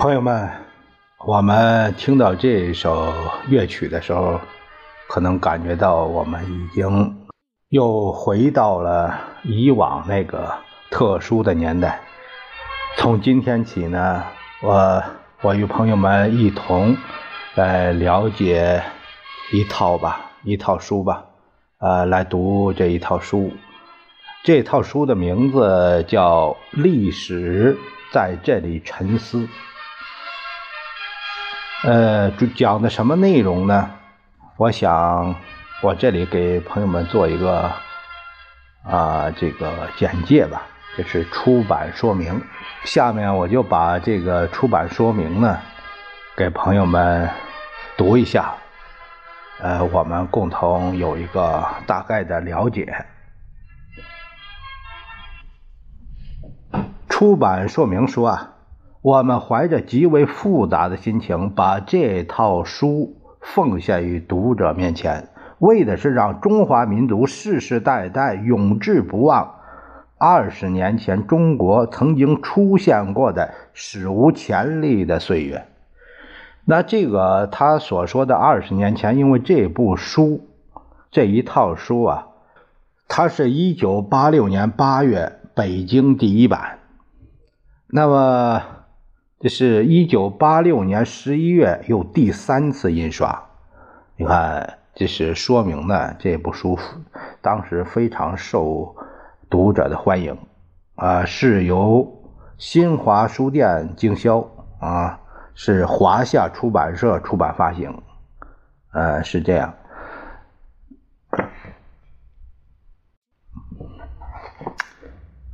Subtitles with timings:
[0.00, 0.48] 朋友们，
[1.26, 3.12] 我们听到这首
[3.50, 4.40] 乐曲的时候，
[5.06, 7.14] 可能感觉到我们已经
[7.68, 9.14] 又回到了
[9.44, 10.54] 以往那个
[10.90, 12.00] 特殊的年代。
[12.96, 14.24] 从今天起呢，
[14.62, 15.02] 我
[15.42, 16.96] 我与朋友们一同
[17.54, 18.82] 来了解
[19.52, 21.26] 一套吧，一套书吧，
[21.76, 23.52] 呃，来读这一套书。
[24.44, 27.76] 这套书的名字叫《历史
[28.10, 29.40] 在这里沉思》。
[31.82, 33.90] 呃，讲的什么内容呢？
[34.58, 35.34] 我想，
[35.82, 37.72] 我这里给朋友们做一个
[38.84, 40.60] 啊，这个简介吧，
[40.98, 42.38] 就是出版说明。
[42.84, 45.58] 下面我就把这个出版说明呢，
[46.36, 47.30] 给朋友们
[47.96, 48.52] 读一下，
[49.60, 53.06] 呃，我们共同有一个大概的了解。
[57.08, 58.52] 出版说明说啊。
[59.02, 69.54] 我们怀着极为复杂的心情，把这套书奉献于读者面前，为的是让中华民族世世代代永志不忘
[70.18, 75.66] 二十年前中国曾经出现过的史无前例的岁月。
[76.66, 80.46] 那这个他所说的二十年前，因为这部书
[81.10, 82.26] 这一套书啊，
[83.08, 86.80] 它是一九八六年八月北京第一版，
[87.88, 88.62] 那么。
[89.40, 93.42] 这是一九八六年十一月又第三次印刷，
[94.16, 96.78] 你看，这是说明呢，这部书
[97.40, 98.94] 当时非常受
[99.48, 100.36] 读者的欢迎。
[100.96, 102.22] 啊，是由
[102.58, 104.46] 新华书店经销
[104.78, 105.18] 啊，
[105.54, 108.02] 是华夏出版社出版发行，
[108.92, 109.72] 呃，是这样，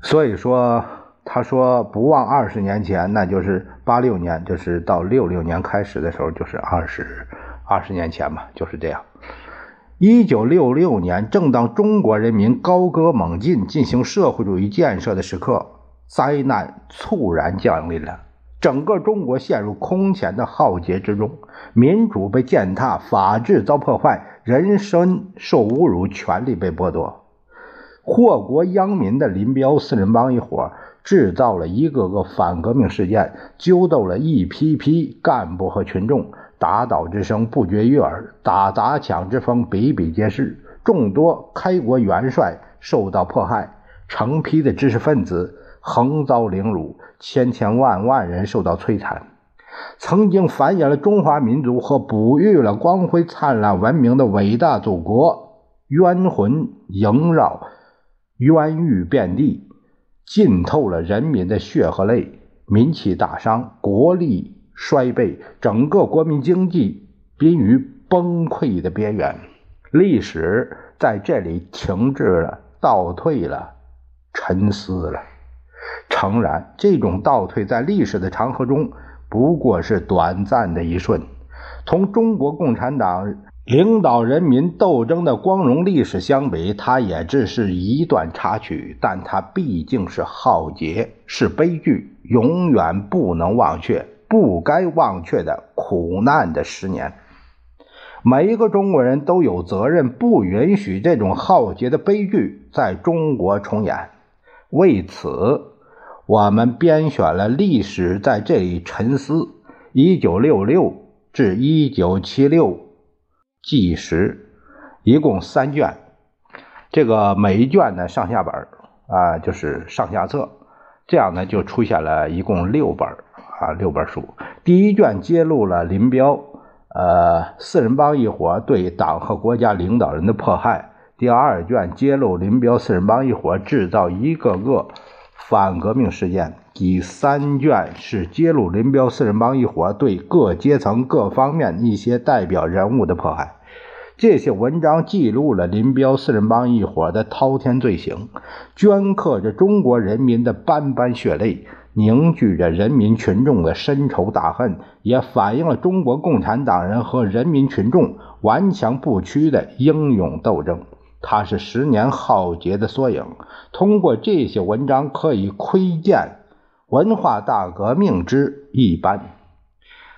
[0.02, 0.84] 所以说。
[1.28, 7.26] 他说：“不忘二十年前，那就是八六年，就是到六六年开始的时候，就是二十
[7.64, 9.02] 二十年前嘛，就是这样。
[9.98, 15.66] 一九六六年，正当中国人民高歌猛进，进行社会主义建设的时刻，
[16.06, 18.20] 灾难猝然降临了，
[18.60, 21.32] 整个中国陷入空前的浩劫之中，
[21.72, 27.25] 民主被践踏，法治遭破坏，人身受侮辱，权利被剥夺。
[28.06, 30.72] 祸国殃民的林彪四人帮一伙。”
[31.06, 40.58] 制造了一个个反革命事件，揪斗了一批批干部和群众，打倒之声不绝于耳，打砸抢之风比比皆是。
[40.82, 43.76] 众多开国元帅受到迫害，
[44.08, 49.28] 成批的知识分子横遭凌辱，千千万万人受到摧残。
[49.98, 57.68] 曾经繁衍了中华民族和哺育了光辉灿烂文明的伟大祖国，冤魂萦绕，
[58.38, 59.62] 冤狱遍地。
[60.26, 67.08] 浸透了人民的血和泪，民气大伤，国力衰败，整个国民经济
[67.38, 69.36] 濒于崩溃的边缘。
[69.92, 73.74] 历史在这里停滞了，倒退了，
[74.34, 75.20] 沉思了。
[76.10, 78.90] 诚然，这种倒退在历史的长河中
[79.28, 81.22] 不过是短暂的一瞬，
[81.84, 83.32] 同中国共产党。
[83.66, 97.14] 领导人民斗争的光荣历史相比，它也只是一段插曲，但它毕竟是浩劫，是悲剧，永远不能忘却、不该忘却的苦难的十年。
[98.22, 104.10] 每一个中国人都有责任，不允许这种浩劫的悲剧在中国重演。
[104.70, 105.72] 为此，
[106.26, 109.48] 我们编选了历史在这里沉思：
[109.92, 110.94] 一九六六
[111.32, 112.85] 至一九七六。
[113.66, 114.46] 纪实
[115.02, 115.96] 一共三卷，
[116.92, 118.54] 这个每一卷呢上下本
[119.08, 120.48] 啊，就是上下册，
[121.08, 124.22] 这样呢就出现了一共六本啊，六本书。
[124.62, 126.38] 第一卷揭露了林彪
[126.94, 134.86] 呃四人帮一伙对党和国家领导人的迫害，第二卷揭露林彪四人帮一伙制造一个个
[135.34, 136.54] 反革命事件。
[136.78, 143.54] 第三卷是揭露林彪四人帮一伙对各阶层、各方面一些代表人物的迫害。
[144.18, 148.28] 这些文章记录了林彪四人帮一伙的滔天罪行，
[148.76, 160.82] 镌刻着中国人民的斑斑血泪，凝聚着人民群众的深仇大恨，也反映了中国共产党人和人民群众顽强不屈的英勇斗争。
[161.22, 163.24] 它是十年浩劫的缩影。
[163.72, 166.40] 通过这些文章，可以窥见。
[166.88, 169.34] 文化大革命之一般，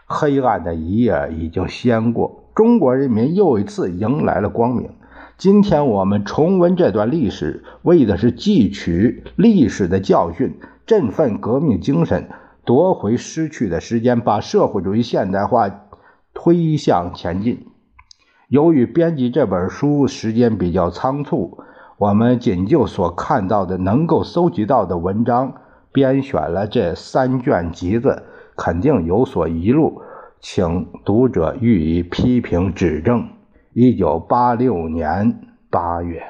[0.04, 4.90] 黑暗的一页已经掀过，中国人民又一次迎来了光明。
[5.38, 12.28] 今天我们重温这段历史，为的是汲取历史的教训，振奋革命精神，
[12.66, 15.70] 夺回失去的时间，把社会主义现代化
[16.34, 17.66] 推向前进。
[18.48, 21.64] 由于编辑这本书时间比较仓促，
[21.96, 25.54] 我们仅就所看到的、能够搜集到的文章，
[25.98, 28.22] 编选了这三卷集子，
[28.56, 30.00] 肯定有所遗漏，
[30.38, 33.28] 请读者予以批评指正。
[33.72, 36.22] 一九八六年八月。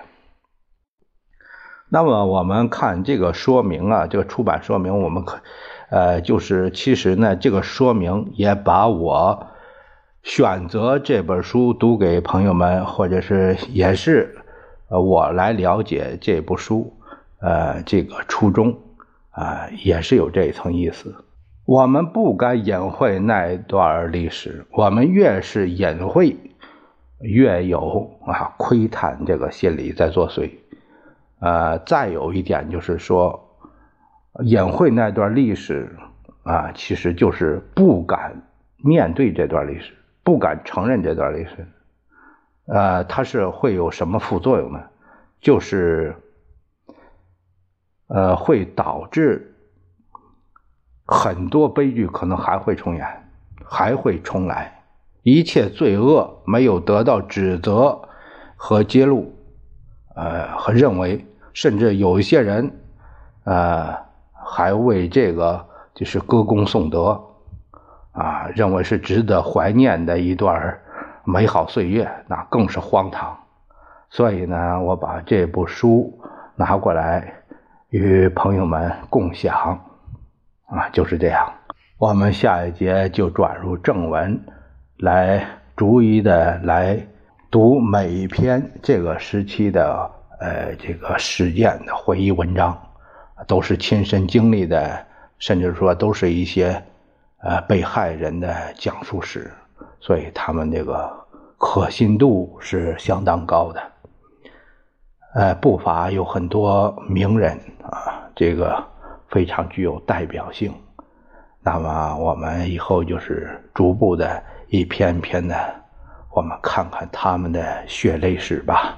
[1.91, 5.41] 那么我们看这个说明啊，这个出版说明，我们可，
[5.91, 9.49] 呃，就是其实呢，这个说明也把我
[10.23, 14.35] 选择这本书读给朋友们，或者是也是
[14.89, 16.95] 呃我来了解这部书，
[17.43, 18.75] 呃，这个初衷
[19.31, 21.15] 啊，也是有这一层意思。
[21.65, 26.37] 我们不该隐晦那段历史，我们越是隐晦，
[27.21, 30.51] 越有啊窥探这个心理在作祟。
[31.41, 33.57] 呃，再有一点就是说，
[34.43, 35.95] 隐晦那段历史
[36.43, 38.43] 啊，其实就是不敢
[38.79, 39.93] 面对这段历史，
[40.25, 41.69] 不敢承认这段历史。
[42.67, 44.83] 呃，它是会有什么副作用呢？
[45.41, 46.17] 就是
[48.09, 49.55] 呃，会导致
[51.07, 53.07] 很多悲剧可能还会重演，
[53.65, 54.83] 还会重来。
[55.23, 58.01] 一切罪恶没有得到指责
[58.57, 59.35] 和揭露。
[60.15, 62.73] 呃，和认为，甚至有一些人，
[63.45, 63.95] 呃，
[64.33, 65.65] 还为这个
[65.95, 67.23] 就是歌功颂德，
[68.13, 70.77] 啊，认为是值得怀念的一段
[71.25, 73.39] 美好岁月，那更是荒唐。
[74.11, 76.19] 所以呢，我把这部书
[76.57, 77.35] 拿过来
[77.91, 79.81] 与朋友们共享，
[80.67, 81.51] 啊，就是这样。
[81.97, 84.39] 我们下一节就转入正文，
[84.99, 85.47] 来
[85.77, 87.07] 逐一的来。
[87.51, 92.79] 读每一篇这个时期的呃这个事件的回忆文章，
[93.47, 95.07] 都是亲身经历的，
[95.39, 96.83] 甚至说都是一些
[97.39, 99.51] 呃被害人的讲述史，
[99.99, 101.11] 所以他们这个
[101.57, 103.81] 可信度是相当高的。
[105.35, 108.83] 呃，不乏有很多名人啊，这个
[109.29, 110.73] 非常具有代表性。
[111.61, 115.55] 那么我们以后就是逐步的一篇篇的。
[116.31, 118.97] 我们看看他们的血泪史吧。